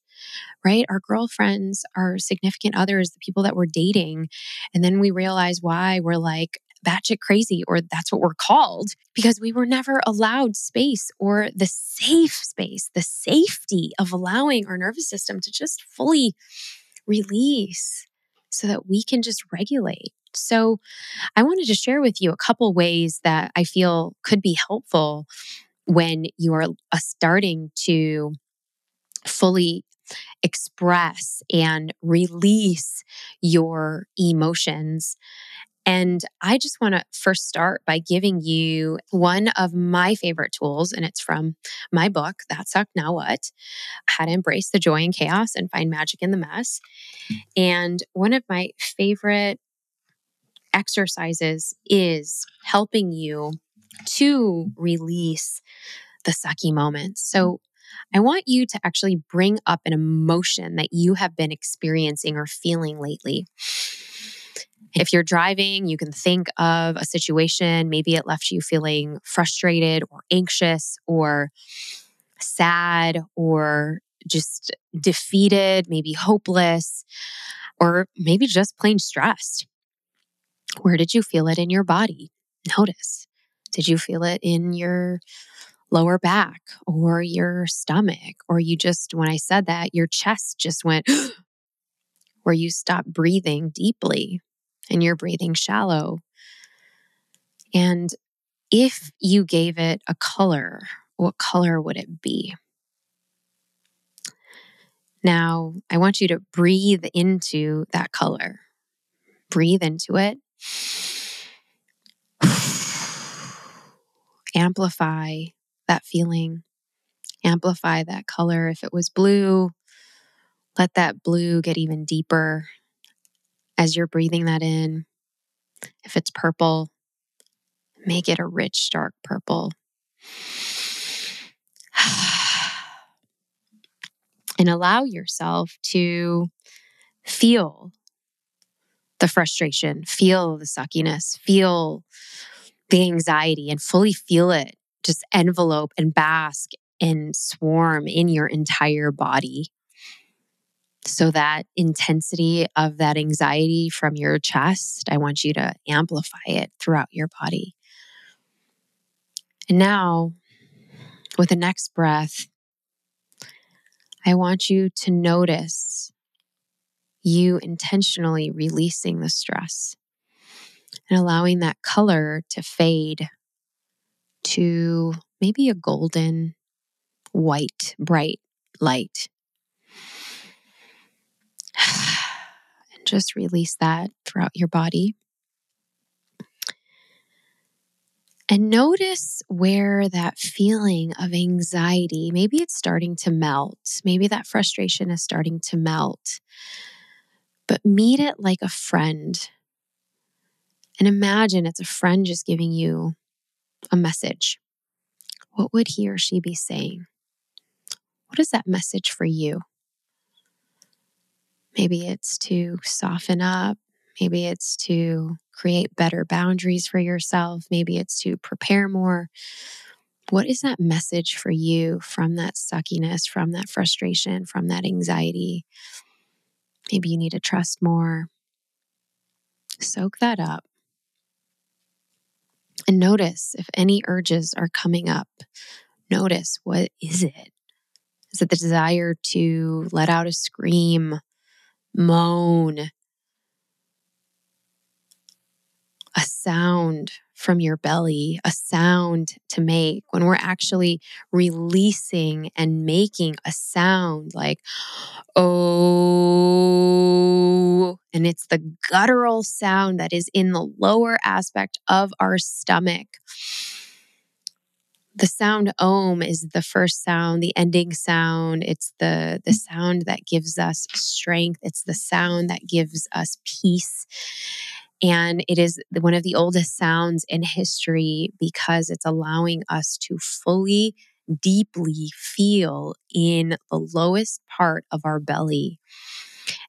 right? 0.65 0.85
Our 0.89 0.99
girlfriends, 0.99 1.83
our 1.95 2.17
significant 2.17 2.75
others, 2.75 3.11
the 3.11 3.19
people 3.23 3.43
that 3.43 3.55
we're 3.55 3.65
dating. 3.71 4.29
And 4.73 4.83
then 4.83 4.99
we 4.99 5.11
realize 5.11 5.59
why 5.61 5.99
we're 6.01 6.17
like, 6.17 6.59
batshit 6.85 7.19
crazy, 7.19 7.61
or 7.67 7.79
that's 7.79 8.11
what 8.11 8.21
we're 8.21 8.33
called, 8.33 8.89
because 9.13 9.39
we 9.39 9.51
were 9.51 9.67
never 9.67 10.01
allowed 10.07 10.55
space 10.55 11.11
or 11.19 11.49
the 11.55 11.67
safe 11.67 12.33
space, 12.33 12.89
the 12.95 13.03
safety 13.03 13.91
of 13.99 14.11
allowing 14.11 14.65
our 14.67 14.79
nervous 14.79 15.07
system 15.07 15.39
to 15.41 15.51
just 15.51 15.83
fully 15.95 16.33
release 17.05 18.07
so 18.49 18.65
that 18.65 18.87
we 18.87 19.03
can 19.03 19.21
just 19.21 19.43
regulate. 19.53 20.11
So, 20.35 20.79
I 21.35 21.43
wanted 21.43 21.67
to 21.67 21.75
share 21.75 22.01
with 22.01 22.21
you 22.21 22.31
a 22.31 22.37
couple 22.37 22.73
ways 22.73 23.21
that 23.23 23.51
I 23.55 23.63
feel 23.63 24.13
could 24.23 24.41
be 24.41 24.57
helpful 24.67 25.25
when 25.85 26.25
you 26.37 26.53
are 26.53 26.63
uh, 26.63 26.97
starting 26.97 27.71
to 27.85 28.33
fully 29.27 29.83
express 30.43 31.41
and 31.53 31.93
release 32.01 33.03
your 33.41 34.07
emotions. 34.17 35.17
And 35.85 36.21
I 36.41 36.59
just 36.59 36.79
want 36.79 36.93
to 36.93 37.03
first 37.11 37.47
start 37.47 37.81
by 37.87 37.99
giving 37.99 38.39
you 38.39 38.99
one 39.09 39.47
of 39.57 39.73
my 39.73 40.13
favorite 40.13 40.51
tools, 40.51 40.91
and 40.91 41.03
it's 41.03 41.19
from 41.19 41.55
my 41.91 42.07
book, 42.07 42.43
That 42.49 42.69
Sucked 42.69 42.91
Now 42.95 43.13
What? 43.13 43.51
How 44.05 44.25
to 44.25 44.31
Embrace 44.31 44.69
the 44.69 44.79
Joy 44.79 45.03
and 45.03 45.15
Chaos 45.15 45.55
and 45.55 45.71
Find 45.71 45.89
Magic 45.89 46.21
in 46.21 46.31
the 46.31 46.37
Mess. 46.37 46.79
And 47.57 48.03
one 48.13 48.33
of 48.33 48.43
my 48.47 48.69
favorite 48.79 49.59
exercises 50.73 51.73
is 51.85 52.45
helping 52.65 53.11
you 53.11 53.51
to 54.05 54.71
release 54.77 55.61
the 56.25 56.31
sucky 56.31 56.73
moments. 56.73 57.29
So 57.29 57.59
I 58.13 58.19
want 58.19 58.43
you 58.47 58.65
to 58.67 58.79
actually 58.83 59.17
bring 59.31 59.59
up 59.65 59.81
an 59.85 59.93
emotion 59.93 60.75
that 60.77 60.89
you 60.91 61.15
have 61.15 61.35
been 61.35 61.51
experiencing 61.51 62.37
or 62.37 62.45
feeling 62.45 62.99
lately. 62.99 63.45
If 64.93 65.13
you're 65.13 65.23
driving, 65.23 65.87
you 65.87 65.97
can 65.97 66.11
think 66.11 66.47
of 66.57 66.97
a 66.97 67.05
situation. 67.05 67.89
Maybe 67.89 68.15
it 68.15 68.27
left 68.27 68.51
you 68.51 68.59
feeling 68.61 69.19
frustrated 69.23 70.03
or 70.11 70.19
anxious 70.31 70.97
or 71.07 71.49
sad 72.39 73.19
or 73.35 73.99
just 74.29 74.75
defeated, 74.99 75.87
maybe 75.89 76.13
hopeless, 76.13 77.05
or 77.79 78.07
maybe 78.17 78.47
just 78.47 78.77
plain 78.77 78.99
stressed. 78.99 79.67
Where 80.79 80.97
did 80.97 81.13
you 81.13 81.21
feel 81.21 81.47
it 81.47 81.57
in 81.57 81.69
your 81.69 81.83
body? 81.83 82.31
Notice. 82.77 83.27
Did 83.71 83.87
you 83.87 83.97
feel 83.97 84.23
it 84.23 84.39
in 84.41 84.73
your 84.73 85.19
lower 85.91 86.17
back 86.17 86.61
or 86.87 87.21
your 87.21 87.67
stomach? 87.67 88.37
Or 88.47 88.59
you 88.59 88.77
just, 88.77 89.13
when 89.13 89.29
I 89.29 89.37
said 89.37 89.65
that, 89.67 89.93
your 89.93 90.07
chest 90.07 90.57
just 90.59 90.83
went, 90.85 91.07
where 92.43 92.53
you 92.53 92.69
stopped 92.69 93.11
breathing 93.11 93.69
deeply 93.69 94.41
and 94.89 95.03
you're 95.03 95.15
breathing 95.15 95.53
shallow. 95.53 96.19
And 97.73 98.09
if 98.71 99.11
you 99.19 99.45
gave 99.45 99.77
it 99.77 100.01
a 100.07 100.15
color, 100.15 100.81
what 101.17 101.37
color 101.37 101.81
would 101.81 101.97
it 101.97 102.21
be? 102.21 102.55
Now, 105.23 105.75
I 105.89 105.97
want 105.97 106.19
you 106.19 106.27
to 106.29 106.39
breathe 106.51 107.05
into 107.13 107.85
that 107.93 108.11
color. 108.11 108.61
Breathe 109.49 109.83
into 109.83 110.15
it. 110.17 110.39
Amplify 114.55 115.45
that 115.87 116.05
feeling. 116.05 116.63
Amplify 117.43 118.03
that 118.03 118.27
color. 118.27 118.67
If 118.69 118.83
it 118.83 118.93
was 118.93 119.09
blue, 119.09 119.71
let 120.77 120.93
that 120.93 121.23
blue 121.23 121.61
get 121.61 121.77
even 121.77 122.05
deeper 122.05 122.65
as 123.77 123.95
you're 123.95 124.07
breathing 124.07 124.45
that 124.45 124.61
in. 124.61 125.05
If 126.03 126.15
it's 126.15 126.29
purple, 126.29 126.89
make 128.05 128.29
it 128.29 128.39
a 128.39 128.45
rich, 128.45 128.89
dark 128.91 129.13
purple. 129.23 129.71
and 134.59 134.69
allow 134.69 135.03
yourself 135.03 135.77
to 135.83 136.47
feel 137.25 137.91
the 139.21 139.27
frustration, 139.27 140.03
feel 140.03 140.57
the 140.57 140.65
suckiness, 140.65 141.37
feel 141.37 142.03
the 142.89 143.03
anxiety, 143.03 143.69
and 143.69 143.81
fully 143.81 144.11
feel 144.11 144.51
it 144.51 144.75
just 145.03 145.23
envelope 145.33 145.93
and 145.97 146.13
bask 146.13 146.71
and 146.99 147.35
swarm 147.35 148.07
in 148.07 148.27
your 148.27 148.47
entire 148.47 149.11
body. 149.11 149.67
So, 151.05 151.31
that 151.31 151.65
intensity 151.75 152.67
of 152.75 152.97
that 152.97 153.17
anxiety 153.17 153.89
from 153.89 154.15
your 154.15 154.37
chest, 154.37 155.09
I 155.09 155.17
want 155.17 155.43
you 155.43 155.53
to 155.53 155.73
amplify 155.87 156.37
it 156.45 156.71
throughout 156.79 157.07
your 157.11 157.27
body. 157.41 157.75
And 159.67 159.79
now, 159.79 160.33
with 161.37 161.49
the 161.49 161.55
next 161.55 161.93
breath, 161.95 162.47
I 164.25 164.35
want 164.35 164.69
you 164.69 164.89
to 164.97 165.11
notice 165.11 166.10
you 167.23 167.59
intentionally 167.61 168.51
releasing 168.51 169.19
the 169.19 169.29
stress 169.29 169.95
and 171.09 171.19
allowing 171.19 171.59
that 171.59 171.81
color 171.81 172.43
to 172.49 172.61
fade 172.61 173.29
to 174.43 175.13
maybe 175.39 175.69
a 175.69 175.73
golden, 175.73 176.55
white, 177.31 177.95
bright 177.99 178.39
light. 178.79 179.27
and 181.77 183.05
just 183.05 183.35
release 183.35 183.75
that 183.79 184.11
throughout 184.25 184.51
your 184.55 184.67
body. 184.67 185.15
And 188.49 188.69
notice 188.69 189.41
where 189.47 190.09
that 190.09 190.37
feeling 190.37 191.13
of 191.17 191.33
anxiety, 191.33 192.31
maybe 192.33 192.57
it's 192.57 192.75
starting 192.75 193.15
to 193.17 193.31
melt. 193.31 193.79
Maybe 194.03 194.27
that 194.27 194.45
frustration 194.45 195.09
is 195.09 195.23
starting 195.23 195.61
to 195.69 195.77
melt. 195.77 196.41
But 197.71 197.85
meet 197.85 198.19
it 198.19 198.35
like 198.37 198.57
a 198.61 198.67
friend. 198.67 199.49
And 200.99 201.07
imagine 201.07 201.65
it's 201.65 201.79
a 201.79 201.85
friend 201.85 202.25
just 202.25 202.45
giving 202.45 202.73
you 202.73 203.13
a 203.89 203.95
message. 203.95 204.59
What 205.51 205.71
would 205.71 205.87
he 205.87 206.09
or 206.09 206.17
she 206.17 206.41
be 206.41 206.53
saying? 206.53 207.05
What 208.27 208.39
is 208.39 208.49
that 208.49 208.67
message 208.67 209.11
for 209.11 209.23
you? 209.23 209.61
Maybe 211.77 212.05
it's 212.07 212.37
to 212.39 212.77
soften 212.83 213.39
up. 213.39 213.77
Maybe 214.19 214.47
it's 214.47 214.75
to 214.87 215.37
create 215.53 215.95
better 215.95 216.25
boundaries 216.25 216.89
for 216.89 216.99
yourself. 216.99 217.63
Maybe 217.71 217.97
it's 217.97 218.19
to 218.23 218.35
prepare 218.35 218.89
more. 218.89 219.29
What 220.29 220.45
is 220.45 220.59
that 220.59 220.77
message 220.77 221.37
for 221.37 221.51
you 221.51 222.01
from 222.01 222.35
that 222.35 222.55
suckiness, 222.55 223.29
from 223.29 223.53
that 223.53 223.69
frustration, 223.69 224.45
from 224.45 224.67
that 224.67 224.83
anxiety? 224.83 225.63
Maybe 226.91 227.09
you 227.09 227.17
need 227.17 227.31
to 227.31 227.39
trust 227.39 227.81
more. 227.81 228.27
Soak 229.79 230.17
that 230.19 230.39
up. 230.39 230.63
And 232.87 232.99
notice 232.99 233.55
if 233.57 233.69
any 233.73 234.01
urges 234.07 234.53
are 234.57 234.67
coming 234.67 235.09
up. 235.09 235.27
Notice 236.09 236.59
what 236.63 236.89
is 237.01 237.23
it? 237.23 237.51
Is 238.33 238.41
it 238.41 238.49
the 238.49 238.55
desire 238.55 239.15
to 239.31 239.87
let 239.91 240.09
out 240.09 240.27
a 240.27 240.31
scream, 240.31 241.19
moan, 241.95 242.89
a 246.15 246.21
sound 246.21 247.11
from 247.41 247.59
your 247.59 247.75
belly, 247.77 248.39
a 248.45 248.51
sound 248.51 249.33
to 249.49 249.61
make, 249.61 250.03
when 250.11 250.23
we're 250.25 250.35
actually 250.35 251.01
releasing 251.31 252.51
and 252.55 252.85
making 252.85 253.35
a 253.45 253.51
sound 253.51 254.31
like, 254.35 254.59
oh, 255.35 255.41
and 258.13 258.27
it's 258.27 258.45
the 258.47 258.59
guttural 258.89 259.43
sound 259.43 259.99
that 259.99 260.13
is 260.13 260.29
in 260.33 260.51
the 260.51 260.67
lower 260.77 261.17
aspect 261.25 261.79
of 261.89 262.11
our 262.19 262.37
stomach. 262.37 263.07
The 265.13 265.27
sound 265.27 265.73
om 265.77 266.21
is 266.21 266.47
the 266.53 266.61
first 266.61 267.03
sound, 267.03 267.43
the 267.43 267.55
ending 267.57 267.93
sound. 267.93 268.63
It's 268.63 268.93
the, 268.99 269.41
the 269.43 269.51
sound 269.51 270.03
that 270.05 270.25
gives 270.25 270.57
us 270.57 270.87
strength. 270.93 271.59
It's 271.61 271.83
the 271.83 271.93
sound 271.93 272.49
that 272.49 272.65
gives 272.65 273.07
us 273.13 273.37
peace. 273.45 274.05
And 275.03 275.43
it 275.47 275.57
is 275.57 275.79
one 275.99 276.13
of 276.13 276.23
the 276.23 276.35
oldest 276.35 276.77
sounds 276.77 277.25
in 277.27 277.43
history 277.43 278.29
because 278.39 278.89
it's 278.89 279.05
allowing 279.05 279.63
us 279.69 279.97
to 280.03 280.17
fully, 280.19 280.93
deeply 281.41 282.09
feel 282.15 282.93
in 283.13 283.57
the 283.71 283.87
lowest 283.93 284.41
part 284.55 284.85
of 284.91 285.01
our 285.03 285.19
belly. 285.19 285.79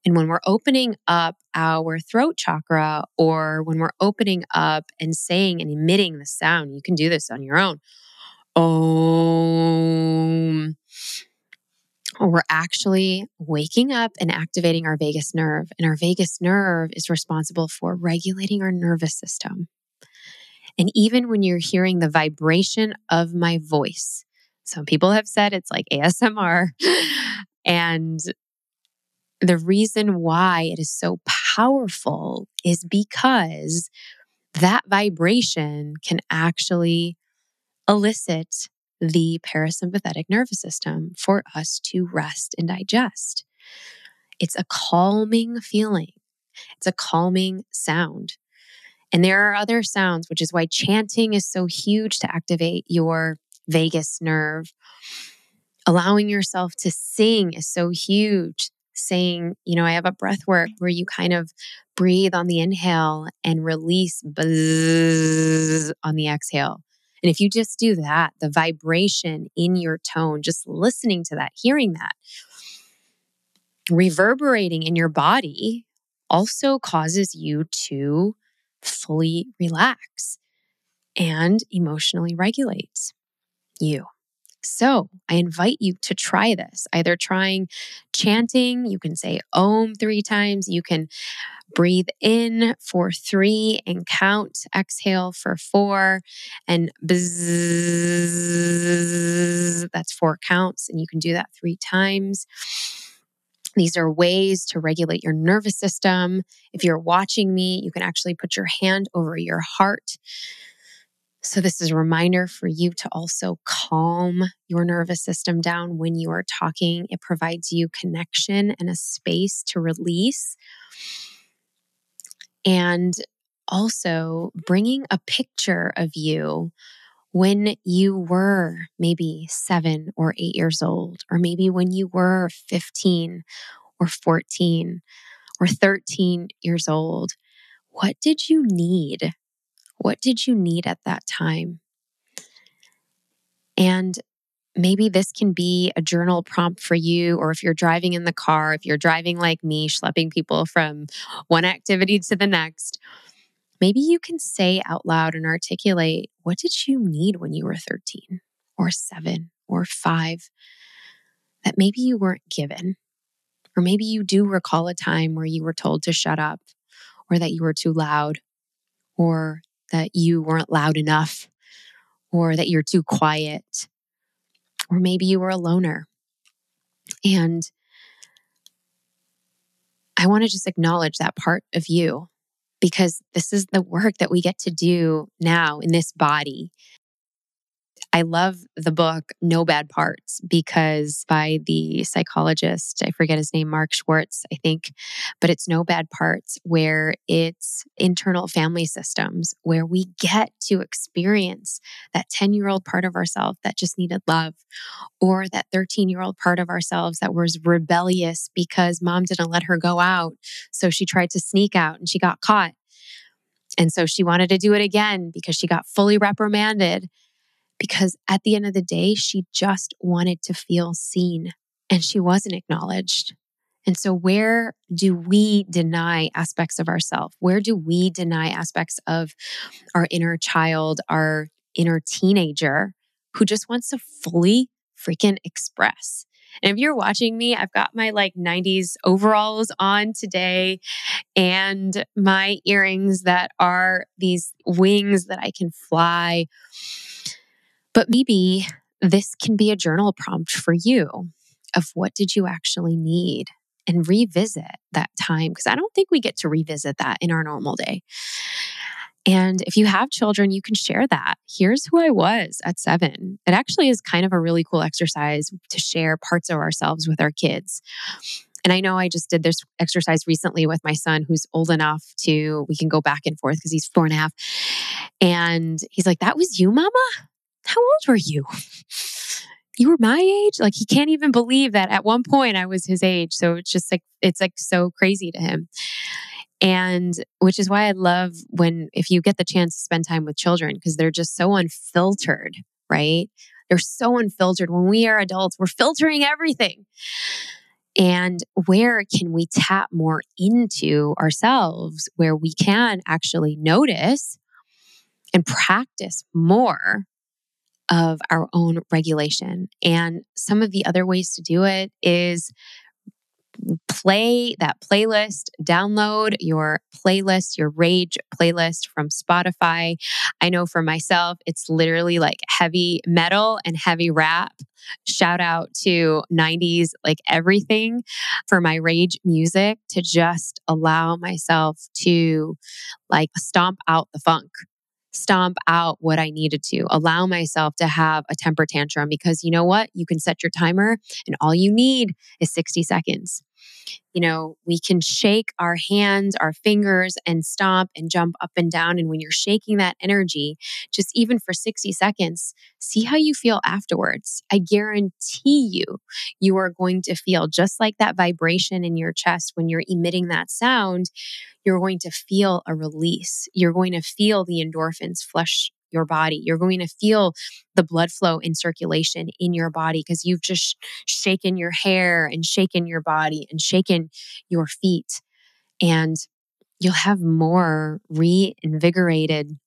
And 0.04 0.16
when 0.16 0.28
we're 0.28 0.40
opening 0.46 0.96
up 1.06 1.36
our 1.54 1.98
throat 1.98 2.36
chakra, 2.36 3.04
or 3.16 3.62
when 3.62 3.78
we're 3.78 3.90
opening 4.00 4.44
up 4.54 4.84
and 5.00 5.14
saying 5.14 5.60
and 5.60 5.70
emitting 5.70 6.18
the 6.18 6.26
sound, 6.26 6.74
you 6.74 6.82
can 6.82 6.94
do 6.94 7.08
this 7.08 7.30
on 7.30 7.42
your 7.42 7.58
own. 7.58 7.80
We're 12.20 12.42
actually 12.48 13.26
waking 13.38 13.92
up 13.92 14.12
and 14.20 14.30
activating 14.30 14.86
our 14.86 14.96
vagus 14.96 15.34
nerve. 15.34 15.68
And 15.78 15.86
our 15.86 15.96
vagus 15.96 16.38
nerve 16.40 16.90
is 16.94 17.10
responsible 17.10 17.68
for 17.68 17.96
regulating 17.96 18.62
our 18.62 18.72
nervous 18.72 19.18
system. 19.18 19.68
And 20.78 20.90
even 20.94 21.28
when 21.28 21.42
you're 21.42 21.58
hearing 21.58 21.98
the 21.98 22.10
vibration 22.10 22.94
of 23.10 23.34
my 23.34 23.58
voice, 23.62 24.24
some 24.64 24.84
people 24.84 25.12
have 25.12 25.26
said 25.26 25.52
it's 25.52 25.70
like 25.70 25.86
ASMR. 25.92 26.68
and 27.64 28.20
the 29.40 29.58
reason 29.58 30.20
why 30.20 30.62
it 30.72 30.78
is 30.78 30.90
so 30.90 31.18
powerful 31.26 32.46
is 32.64 32.84
because 32.88 33.90
that 34.54 34.82
vibration 34.86 35.94
can 36.06 36.20
actually 36.30 37.16
elicit 37.88 38.68
the 39.02 39.40
parasympathetic 39.44 40.26
nervous 40.28 40.60
system 40.60 41.10
for 41.18 41.42
us 41.54 41.80
to 41.86 42.08
rest 42.12 42.54
and 42.56 42.68
digest. 42.68 43.44
It's 44.38 44.56
a 44.56 44.64
calming 44.68 45.60
feeling, 45.60 46.12
it's 46.76 46.86
a 46.86 46.92
calming 46.92 47.64
sound. 47.72 48.34
And 49.12 49.22
there 49.22 49.50
are 49.50 49.54
other 49.54 49.82
sounds, 49.82 50.30
which 50.30 50.40
is 50.40 50.52
why 50.52 50.66
chanting 50.66 51.34
is 51.34 51.46
so 51.46 51.66
huge 51.66 52.18
to 52.20 52.34
activate 52.34 52.86
your 52.88 53.38
vagus 53.68 54.18
nerve. 54.22 54.72
Allowing 55.86 56.30
yourself 56.30 56.72
to 56.78 56.90
sing 56.90 57.52
is 57.52 57.68
so 57.68 57.90
huge. 57.90 58.70
Saying, 58.94 59.54
you 59.64 59.74
know, 59.74 59.84
I 59.84 59.92
have 59.92 60.06
a 60.06 60.12
breath 60.12 60.46
work 60.46 60.68
where 60.78 60.90
you 60.90 61.04
kind 61.04 61.32
of 61.32 61.50
breathe 61.96 62.34
on 62.34 62.46
the 62.46 62.60
inhale 62.60 63.26
and 63.42 63.64
release 63.64 64.22
buzz 64.22 65.92
on 66.04 66.14
the 66.14 66.28
exhale. 66.28 66.82
And 67.22 67.30
if 67.30 67.40
you 67.40 67.48
just 67.48 67.78
do 67.78 67.94
that, 67.96 68.34
the 68.40 68.50
vibration 68.50 69.48
in 69.56 69.76
your 69.76 69.98
tone, 69.98 70.42
just 70.42 70.66
listening 70.66 71.24
to 71.24 71.36
that, 71.36 71.52
hearing 71.54 71.94
that, 71.94 72.12
reverberating 73.90 74.82
in 74.82 74.96
your 74.96 75.08
body 75.08 75.86
also 76.28 76.78
causes 76.78 77.34
you 77.34 77.64
to 77.88 78.34
fully 78.82 79.46
relax 79.60 80.38
and 81.16 81.60
emotionally 81.70 82.34
regulate 82.34 83.12
you. 83.80 84.06
So 84.64 85.08
I 85.28 85.34
invite 85.34 85.78
you 85.80 85.94
to 86.02 86.14
try 86.14 86.54
this, 86.54 86.86
either 86.92 87.16
trying 87.16 87.68
chanting, 88.12 88.86
you 88.86 88.98
can 88.98 89.16
say 89.16 89.40
Om 89.52 89.94
three 89.94 90.22
times, 90.22 90.68
you 90.68 90.82
can 90.82 91.08
breathe 91.74 92.08
in 92.20 92.74
for 92.80 93.10
three 93.12 93.80
and 93.86 94.06
count, 94.06 94.60
exhale 94.76 95.32
for 95.32 95.56
four, 95.56 96.20
and 96.68 96.90
bzzz, 97.06 97.48
that's 99.92 100.12
four 100.12 100.38
counts, 100.46 100.88
and 100.90 101.00
you 101.00 101.06
can 101.08 101.18
do 101.18 101.32
that 101.32 101.50
three 101.58 101.76
times. 101.76 102.46
These 103.74 103.96
are 103.96 104.10
ways 104.12 104.66
to 104.66 104.80
regulate 104.80 105.24
your 105.24 105.32
nervous 105.32 105.78
system. 105.78 106.42
If 106.74 106.84
you're 106.84 106.98
watching 106.98 107.54
me, 107.54 107.80
you 107.82 107.90
can 107.90 108.02
actually 108.02 108.34
put 108.34 108.56
your 108.56 108.66
hand 108.82 109.08
over 109.14 109.36
your 109.36 109.60
heart. 109.60 110.18
So, 111.44 111.60
this 111.60 111.80
is 111.80 111.90
a 111.90 111.96
reminder 111.96 112.46
for 112.46 112.68
you 112.68 112.92
to 112.98 113.08
also 113.10 113.58
calm 113.64 114.42
your 114.68 114.84
nervous 114.84 115.22
system 115.24 115.60
down 115.60 115.98
when 115.98 116.14
you 116.14 116.30
are 116.30 116.44
talking. 116.60 117.06
It 117.10 117.20
provides 117.20 117.72
you 117.72 117.88
connection 117.88 118.74
and 118.78 118.88
a 118.88 118.94
space 118.94 119.64
to 119.68 119.80
release. 119.80 120.56
And 122.64 123.14
also 123.68 124.50
bringing 124.66 125.04
a 125.10 125.18
picture 125.26 125.92
of 125.96 126.10
you 126.14 126.72
when 127.32 127.76
you 127.84 128.16
were 128.18 128.78
maybe 128.98 129.46
seven 129.50 130.10
or 130.16 130.34
eight 130.38 130.56
years 130.56 130.82
old, 130.82 131.20
or 131.30 131.38
maybe 131.38 131.70
when 131.70 131.92
you 131.92 132.08
were 132.08 132.48
15 132.68 133.44
or 134.00 134.08
14 134.08 135.02
or 135.60 135.68
13 135.68 136.48
years 136.62 136.88
old. 136.88 137.32
What 137.90 138.16
did 138.22 138.48
you 138.48 138.64
need? 138.66 139.32
What 140.02 140.20
did 140.20 140.48
you 140.48 140.56
need 140.56 140.84
at 140.88 140.98
that 141.04 141.24
time? 141.26 141.78
And 143.76 144.18
maybe 144.74 145.08
this 145.08 145.30
can 145.30 145.52
be 145.52 145.92
a 145.94 146.02
journal 146.02 146.42
prompt 146.42 146.80
for 146.80 146.96
you, 146.96 147.36
or 147.38 147.52
if 147.52 147.62
you're 147.62 147.72
driving 147.72 148.14
in 148.14 148.24
the 148.24 148.32
car, 148.32 148.74
if 148.74 148.84
you're 148.84 148.96
driving 148.96 149.38
like 149.38 149.62
me, 149.62 149.88
schlepping 149.88 150.32
people 150.32 150.66
from 150.66 151.06
one 151.46 151.64
activity 151.64 152.18
to 152.18 152.34
the 152.34 152.48
next, 152.48 152.98
maybe 153.80 154.00
you 154.00 154.18
can 154.18 154.40
say 154.40 154.82
out 154.86 155.06
loud 155.06 155.36
and 155.36 155.46
articulate 155.46 156.30
what 156.42 156.58
did 156.58 156.88
you 156.88 156.98
need 156.98 157.36
when 157.36 157.52
you 157.52 157.64
were 157.64 157.76
13 157.76 158.40
or 158.76 158.90
7 158.90 159.50
or 159.68 159.84
5 159.84 160.50
that 161.64 161.78
maybe 161.78 162.00
you 162.00 162.18
weren't 162.18 162.42
given 162.50 162.96
or 163.76 163.82
maybe 163.84 164.04
you 164.04 164.24
do 164.24 164.44
recall 164.44 164.88
a 164.88 164.94
time 164.94 165.36
where 165.36 165.46
you 165.46 165.62
were 165.62 165.72
told 165.72 166.02
to 166.02 166.12
shut 166.12 166.40
up 166.40 166.60
or 167.30 167.38
that 167.38 167.52
you 167.52 167.62
were 167.62 167.72
too 167.72 167.92
loud 167.92 168.40
or 169.16 169.60
that 169.92 170.10
you 170.14 170.42
weren't 170.42 170.72
loud 170.72 170.96
enough 170.96 171.48
or 172.32 172.56
that 172.56 172.68
you're 172.68 172.82
too 172.82 173.02
quiet 173.02 173.88
or 174.90 174.98
maybe 174.98 175.26
you 175.26 175.38
were 175.38 175.50
a 175.50 175.56
loner 175.56 176.06
and 177.24 177.62
I 180.16 180.26
want 180.26 180.44
to 180.44 180.48
just 180.48 180.66
acknowledge 180.66 181.18
that 181.18 181.36
part 181.36 181.64
of 181.74 181.88
you 181.88 182.28
because 182.80 183.22
this 183.34 183.52
is 183.52 183.66
the 183.72 183.82
work 183.82 184.14
that 184.18 184.30
we 184.30 184.40
get 184.40 184.58
to 184.58 184.70
do 184.70 185.28
now 185.40 185.78
in 185.78 185.92
this 185.92 186.12
body. 186.12 186.70
I 188.14 188.22
love 188.22 188.56
the 188.76 188.92
book 188.92 189.32
No 189.40 189.64
Bad 189.64 189.88
Parts 189.88 190.40
because 190.46 191.24
by 191.28 191.60
the 191.64 192.04
psychologist, 192.04 193.02
I 193.02 193.10
forget 193.10 193.38
his 193.38 193.54
name, 193.54 193.68
Mark 193.70 193.94
Schwartz, 193.94 194.44
I 194.52 194.56
think, 194.62 194.92
but 195.40 195.48
it's 195.48 195.66
No 195.66 195.82
Bad 195.82 196.10
Parts 196.10 196.58
where 196.62 197.14
it's 197.26 197.84
internal 197.96 198.48
family 198.48 198.84
systems 198.84 199.54
where 199.62 199.86
we 199.86 200.06
get 200.20 200.52
to 200.68 200.82
experience 200.82 201.80
that 202.12 202.28
10 202.28 202.52
year 202.52 202.68
old 202.68 202.84
part 202.84 203.06
of 203.06 203.16
ourselves 203.16 203.58
that 203.64 203.78
just 203.78 203.96
needed 203.96 204.20
love 204.26 204.54
or 205.18 205.46
that 205.48 205.66
13 205.72 206.10
year 206.10 206.20
old 206.20 206.36
part 206.36 206.58
of 206.58 206.68
ourselves 206.68 207.18
that 207.20 207.34
was 207.34 207.58
rebellious 207.64 208.50
because 208.54 209.00
mom 209.00 209.24
didn't 209.24 209.50
let 209.50 209.64
her 209.64 209.78
go 209.78 210.00
out. 210.00 210.34
So 210.70 210.90
she 210.90 211.06
tried 211.06 211.30
to 211.30 211.40
sneak 211.40 211.74
out 211.74 211.98
and 211.98 212.08
she 212.08 212.18
got 212.18 212.40
caught. 212.40 212.72
And 213.78 213.90
so 213.90 214.04
she 214.04 214.22
wanted 214.22 214.50
to 214.50 214.58
do 214.58 214.74
it 214.74 214.82
again 214.82 215.30
because 215.32 215.56
she 215.56 215.66
got 215.66 215.86
fully 215.86 216.18
reprimanded 216.18 217.08
because 217.82 218.16
at 218.30 218.44
the 218.44 218.54
end 218.54 218.64
of 218.64 218.74
the 218.74 218.80
day, 218.80 219.14
she 219.14 219.44
just 219.52 219.92
wanted 220.00 220.40
to 220.42 220.54
feel 220.54 220.94
seen 220.94 221.50
and 221.90 222.04
she 222.04 222.20
wasn't 222.20 222.54
acknowledged. 222.54 223.34
And 223.84 223.98
so, 223.98 224.14
where 224.14 224.74
do 224.94 225.16
we 225.16 225.64
deny 225.64 226.30
aspects 226.32 226.78
of 226.78 226.88
ourselves? 226.88 227.34
Where 227.40 227.60
do 227.60 227.74
we 227.74 228.08
deny 228.08 228.50
aspects 228.50 229.00
of 229.08 229.32
our 229.96 230.06
inner 230.12 230.36
child, 230.36 231.00
our 231.08 231.48
inner 231.74 232.00
teenager 232.06 232.92
who 233.34 233.44
just 233.44 233.68
wants 233.68 233.88
to 233.88 233.98
fully 233.98 234.68
freaking 234.96 235.38
express? 235.42 236.24
And 236.62 236.70
if 236.70 236.78
you're 236.78 236.94
watching 236.94 237.36
me, 237.36 237.56
I've 237.56 237.72
got 237.72 237.96
my 237.96 238.10
like 238.10 238.34
90s 238.36 238.94
overalls 239.04 239.72
on 239.80 240.12
today 240.12 240.78
and 241.34 242.04
my 242.16 242.58
earrings 242.64 243.22
that 243.22 243.50
are 243.58 244.04
these 244.18 244.54
wings 244.64 245.26
that 245.26 245.40
I 245.40 245.50
can 245.50 245.72
fly. 245.72 246.46
But 247.94 248.08
maybe 248.08 248.66
this 249.00 249.34
can 249.34 249.56
be 249.56 249.70
a 249.70 249.76
journal 249.76 250.14
prompt 250.16 250.52
for 250.52 250.72
you 250.72 251.30
of 251.74 251.86
what 251.94 252.14
did 252.14 252.36
you 252.36 252.46
actually 252.46 252.96
need 252.96 253.46
and 253.86 254.06
revisit 254.06 254.76
that 254.92 255.10
time 255.20 255.50
because 255.50 255.66
I 255.66 255.74
don't 255.74 255.92
think 255.94 256.10
we 256.10 256.20
get 256.20 256.36
to 256.38 256.48
revisit 256.48 256.98
that 256.98 257.18
in 257.20 257.30
our 257.30 257.42
normal 257.42 257.76
day. 257.76 258.02
And 259.26 259.62
if 259.62 259.76
you 259.76 259.86
have 259.86 260.10
children, 260.10 260.50
you 260.50 260.60
can 260.62 260.74
share 260.74 261.06
that. 261.06 261.34
Here's 261.48 261.86
who 261.86 262.00
I 262.00 262.10
was 262.10 262.60
at 262.64 262.80
seven. 262.80 263.38
It 263.46 263.52
actually 263.52 263.88
is 263.88 264.00
kind 264.00 264.26
of 264.26 264.32
a 264.32 264.40
really 264.40 264.64
cool 264.64 264.82
exercise 264.82 265.50
to 265.70 265.78
share 265.78 266.16
parts 266.16 266.50
of 266.50 266.56
ourselves 266.56 267.06
with 267.06 267.20
our 267.20 267.30
kids. 267.30 267.82
And 268.64 268.72
I 268.72 268.80
know 268.80 268.96
I 268.96 269.08
just 269.08 269.30
did 269.30 269.42
this 269.42 269.56
exercise 269.80 270.26
recently 270.26 270.66
with 270.66 270.80
my 270.84 270.92
son 270.92 271.24
who's 271.26 271.46
old 271.52 271.70
enough 271.70 272.04
to, 272.24 272.64
we 272.68 272.76
can 272.76 272.88
go 272.88 273.00
back 273.00 273.22
and 273.24 273.38
forth 273.38 273.56
because 273.56 273.72
he's 273.72 273.86
four 273.86 274.04
and 274.04 274.12
a 274.12 274.16
half. 274.16 274.32
And 275.20 275.78
he's 275.90 276.06
like, 276.06 276.20
That 276.20 276.36
was 276.36 276.58
you, 276.58 276.70
mama? 276.70 276.90
How 277.64 277.80
old 277.80 278.08
were 278.08 278.16
you? 278.16 278.44
You 279.78 279.88
were 279.88 279.96
my 279.98 280.18
age? 280.18 280.60
Like 280.60 280.74
he 280.76 280.84
can't 280.84 281.10
even 281.10 281.32
believe 281.32 281.72
that 281.72 281.90
at 281.90 282.04
one 282.04 282.22
point 282.28 282.56
I 282.56 282.66
was 282.66 282.86
his 282.86 283.02
age. 283.02 283.32
So 283.32 283.54
it's 283.54 283.70
just 283.70 283.90
like, 283.90 284.02
it's 284.20 284.40
like 284.40 284.52
so 284.56 284.90
crazy 284.90 285.30
to 285.32 285.38
him. 285.38 285.68
And 286.60 287.14
which 287.40 287.58
is 287.58 287.68
why 287.68 287.86
I 287.86 287.92
love 287.92 288.34
when, 288.50 288.88
if 288.92 289.10
you 289.10 289.20
get 289.20 289.36
the 289.36 289.44
chance 289.44 289.74
to 289.74 289.80
spend 289.82 290.06
time 290.06 290.24
with 290.24 290.36
children, 290.36 290.74
because 290.74 290.96
they're 290.96 291.10
just 291.10 291.34
so 291.34 291.54
unfiltered, 291.54 292.54
right? 292.88 293.28
They're 293.68 293.78
so 293.78 294.18
unfiltered. 294.18 294.70
When 294.70 294.86
we 294.86 295.06
are 295.06 295.18
adults, 295.18 295.56
we're 295.58 295.66
filtering 295.66 296.22
everything. 296.22 296.84
And 297.98 298.40
where 298.66 299.02
can 299.04 299.32
we 299.32 299.46
tap 299.46 299.88
more 299.90 300.22
into 300.38 301.14
ourselves 301.18 302.08
where 302.16 302.36
we 302.36 302.54
can 302.54 303.00
actually 303.06 303.56
notice 303.56 304.38
and 305.34 305.44
practice 305.44 306.24
more 306.34 307.04
of 307.92 308.18
our 308.30 308.48
own 308.54 308.78
regulation. 308.90 309.68
And 309.84 310.22
some 310.34 310.62
of 310.62 310.72
the 310.72 310.84
other 310.86 311.04
ways 311.04 311.34
to 311.34 311.42
do 311.42 311.64
it 311.64 311.92
is 312.02 312.50
play 313.86 314.54
that 314.58 314.78
playlist, 314.80 315.50
download 315.62 316.34
your 316.40 316.80
playlist, 317.06 317.58
your 317.58 317.68
rage 317.68 318.16
playlist 318.34 318.88
from 318.94 319.08
Spotify. 319.10 319.96
I 320.40 320.48
know 320.48 320.64
for 320.64 320.82
myself, 320.82 321.38
it's 321.46 321.68
literally 321.68 322.18
like 322.18 322.38
heavy 322.48 323.00
metal 323.06 323.58
and 323.64 323.76
heavy 323.76 324.10
rap. 324.10 324.52
Shout 325.06 325.40
out 325.40 325.68
to 325.82 326.22
90s, 326.32 326.90
like 327.04 327.18
everything 327.28 328.02
for 328.48 328.60
my 328.60 328.76
rage 328.76 329.18
music 329.22 329.78
to 329.90 330.02
just 330.02 330.60
allow 330.66 331.16
myself 331.16 331.78
to 332.02 332.56
like 333.10 333.30
stomp 333.36 333.78
out 333.86 334.08
the 334.14 334.18
funk 334.18 334.50
stomp 335.12 335.56
out 335.66 335.98
what 336.00 336.18
I 336.18 336.30
needed 336.30 336.62
to, 336.64 336.84
allow 336.90 337.26
myself 337.26 337.74
to 337.76 337.86
have 337.86 338.24
a 338.30 338.34
temper 338.36 338.66
tantrum 338.66 339.08
because 339.08 339.44
you 339.44 339.50
know 339.50 339.64
what? 339.64 339.90
You 339.94 340.06
can 340.06 340.18
set 340.18 340.42
your 340.42 340.50
timer 340.50 340.98
and 341.26 341.36
all 341.40 341.54
you 341.54 341.72
need 341.72 342.14
is 342.40 342.52
60 342.52 342.82
seconds. 342.82 343.42
You 344.12 344.20
know, 344.20 344.56
we 344.66 344.78
can 344.78 345.00
shake 345.00 345.50
our 345.58 345.76
hands, 345.90 346.36
our 346.40 346.52
fingers, 346.52 347.16
and 347.26 347.44
stomp 347.44 347.90
and 347.96 348.10
jump 348.10 348.36
up 348.40 348.50
and 348.56 348.70
down. 348.70 348.98
And 348.98 349.08
when 349.08 349.20
you're 349.20 349.30
shaking 349.30 349.78
that 349.78 349.96
energy, 350.02 350.56
just 350.92 351.10
even 351.14 351.38
for 351.38 351.52
60 351.54 351.92
seconds, 351.92 352.54
see 352.78 353.04
how 353.04 353.16
you 353.16 353.34
feel 353.34 353.60
afterwards. 353.64 354.42
I 354.52 354.58
guarantee 354.58 355.70
you, 355.72 355.98
you 356.40 356.56
are 356.56 356.70
going 356.70 357.02
to 357.02 357.14
feel 357.14 357.48
just 357.48 357.80
like 357.80 357.96
that 357.98 358.16
vibration 358.16 358.84
in 358.84 358.96
your 358.96 359.12
chest 359.12 359.52
when 359.54 359.68
you're 359.68 359.84
emitting 359.88 360.28
that 360.28 360.50
sound 360.50 361.06
you're 361.64 361.78
going 361.78 361.98
to 362.00 362.10
feel 362.10 362.62
a 362.66 362.74
release. 362.74 363.48
You're 363.54 363.72
going 363.72 363.92
to 363.92 364.00
feel 364.00 364.44
the 364.44 364.64
endorphins 364.64 365.22
flush 365.22 365.70
your 365.92 366.04
body. 366.04 366.40
You're 366.42 366.58
going 366.58 366.80
to 366.80 366.88
feel 366.88 367.32
the 367.74 367.84
blood 367.84 368.10
flow 368.10 368.38
and 368.42 368.56
circulation 368.56 369.28
in 369.38 369.54
your 369.54 369.70
body 369.70 370.02
because 370.06 370.24
you've 370.24 370.42
just 370.42 370.76
shaken 371.06 371.56
your 371.56 371.70
hair 371.70 372.26
and 372.26 372.44
shaken 372.44 372.86
your 372.86 373.00
body 373.00 373.46
and 373.50 373.60
shaken 373.60 374.10
your 374.48 374.66
feet. 374.66 375.20
And 375.80 376.16
you'll 376.80 376.92
have 376.92 377.20
more 377.20 378.00
reinvigorated 378.08 379.58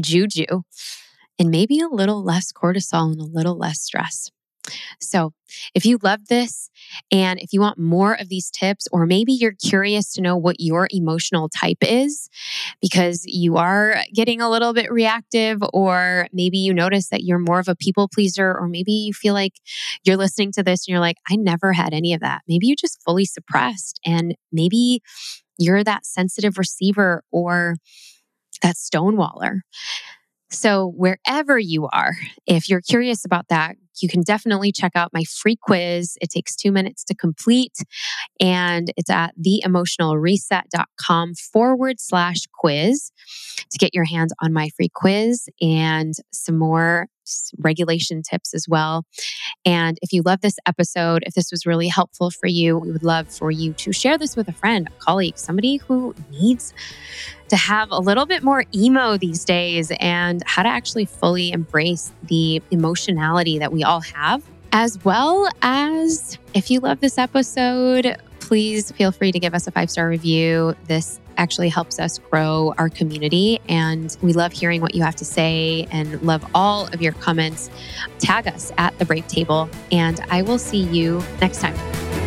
juju 0.00 0.62
and 1.38 1.50
maybe 1.50 1.80
a 1.80 1.88
little 1.88 2.22
less 2.22 2.52
cortisol 2.52 3.12
and 3.12 3.20
a 3.20 3.24
little 3.24 3.56
less 3.56 3.80
stress. 3.80 4.30
So, 5.00 5.32
if 5.74 5.84
you 5.86 5.98
love 6.02 6.26
this 6.28 6.70
and 7.12 7.38
if 7.40 7.52
you 7.52 7.60
want 7.60 7.78
more 7.78 8.14
of 8.14 8.28
these 8.28 8.50
tips, 8.50 8.88
or 8.92 9.06
maybe 9.06 9.32
you're 9.32 9.54
curious 9.62 10.12
to 10.14 10.20
know 10.20 10.36
what 10.36 10.56
your 10.60 10.88
emotional 10.90 11.48
type 11.48 11.78
is 11.82 12.28
because 12.80 13.22
you 13.26 13.56
are 13.56 13.96
getting 14.14 14.40
a 14.40 14.50
little 14.50 14.72
bit 14.72 14.90
reactive, 14.90 15.60
or 15.72 16.26
maybe 16.32 16.58
you 16.58 16.74
notice 16.74 17.08
that 17.10 17.22
you're 17.24 17.38
more 17.38 17.60
of 17.60 17.68
a 17.68 17.76
people 17.76 18.08
pleaser, 18.12 18.56
or 18.58 18.68
maybe 18.68 18.92
you 18.92 19.12
feel 19.12 19.34
like 19.34 19.54
you're 20.04 20.16
listening 20.16 20.52
to 20.52 20.62
this 20.62 20.86
and 20.86 20.92
you're 20.92 21.00
like, 21.00 21.16
I 21.30 21.36
never 21.36 21.72
had 21.72 21.94
any 21.94 22.12
of 22.14 22.20
that. 22.20 22.42
Maybe 22.48 22.66
you're 22.66 22.76
just 22.76 23.02
fully 23.04 23.24
suppressed, 23.24 24.00
and 24.04 24.34
maybe 24.52 25.00
you're 25.58 25.84
that 25.84 26.06
sensitive 26.06 26.58
receiver 26.58 27.22
or 27.32 27.76
that 28.62 28.76
stonewaller. 28.76 29.60
So, 30.50 30.92
wherever 30.96 31.58
you 31.58 31.88
are, 31.92 32.12
if 32.46 32.68
you're 32.68 32.80
curious 32.80 33.24
about 33.24 33.48
that, 33.48 33.76
you 34.00 34.08
can 34.08 34.22
definitely 34.22 34.72
check 34.72 34.92
out 34.94 35.12
my 35.12 35.24
free 35.24 35.56
quiz. 35.56 36.16
It 36.20 36.30
takes 36.30 36.54
two 36.54 36.70
minutes 36.70 37.02
to 37.04 37.14
complete, 37.14 37.78
and 38.40 38.92
it's 38.96 39.10
at 39.10 39.34
theemotionalreset.com 39.38 41.34
forward 41.34 41.96
slash 41.98 42.42
quiz 42.58 43.10
to 43.70 43.78
get 43.78 43.94
your 43.94 44.04
hands 44.04 44.32
on 44.40 44.52
my 44.52 44.68
free 44.76 44.90
quiz 44.92 45.48
and 45.60 46.14
some 46.32 46.58
more 46.58 47.08
regulation 47.58 48.22
tips 48.22 48.54
as 48.54 48.66
well. 48.68 49.04
And 49.64 49.98
if 50.02 50.12
you 50.12 50.22
love 50.24 50.40
this 50.40 50.56
episode, 50.66 51.24
if 51.26 51.34
this 51.34 51.50
was 51.50 51.66
really 51.66 51.88
helpful 51.88 52.30
for 52.30 52.46
you, 52.46 52.78
we 52.78 52.90
would 52.90 53.02
love 53.02 53.28
for 53.28 53.50
you 53.50 53.72
to 53.74 53.92
share 53.92 54.18
this 54.18 54.36
with 54.36 54.48
a 54.48 54.52
friend, 54.52 54.88
a 54.88 55.04
colleague, 55.04 55.38
somebody 55.38 55.76
who 55.76 56.14
needs 56.30 56.72
to 57.48 57.56
have 57.56 57.90
a 57.90 57.98
little 57.98 58.26
bit 58.26 58.42
more 58.42 58.64
emo 58.74 59.16
these 59.16 59.44
days 59.44 59.92
and 60.00 60.42
how 60.46 60.62
to 60.62 60.68
actually 60.68 61.04
fully 61.04 61.52
embrace 61.52 62.12
the 62.24 62.62
emotionality 62.70 63.58
that 63.58 63.72
we 63.72 63.84
all 63.84 64.00
have. 64.00 64.42
As 64.72 65.02
well 65.04 65.48
as 65.62 66.38
if 66.54 66.70
you 66.70 66.80
love 66.80 67.00
this 67.00 67.18
episode, 67.18 68.16
please 68.40 68.92
feel 68.92 69.12
free 69.12 69.32
to 69.32 69.38
give 69.38 69.54
us 69.54 69.66
a 69.66 69.70
five 69.70 69.90
star 69.90 70.08
review. 70.08 70.74
This 70.86 71.20
actually 71.36 71.68
helps 71.68 71.98
us 71.98 72.18
grow 72.18 72.74
our 72.78 72.88
community. 72.88 73.60
And 73.68 74.16
we 74.22 74.32
love 74.32 74.52
hearing 74.52 74.80
what 74.80 74.94
you 74.94 75.02
have 75.02 75.16
to 75.16 75.24
say 75.24 75.86
and 75.90 76.20
love 76.22 76.44
all 76.54 76.86
of 76.88 77.02
your 77.02 77.12
comments. 77.12 77.70
Tag 78.18 78.48
us 78.48 78.72
at 78.78 78.98
the 78.98 79.04
Brave 79.04 79.26
Table, 79.28 79.68
and 79.92 80.20
I 80.30 80.42
will 80.42 80.58
see 80.58 80.82
you 80.82 81.22
next 81.40 81.60
time. 81.60 82.25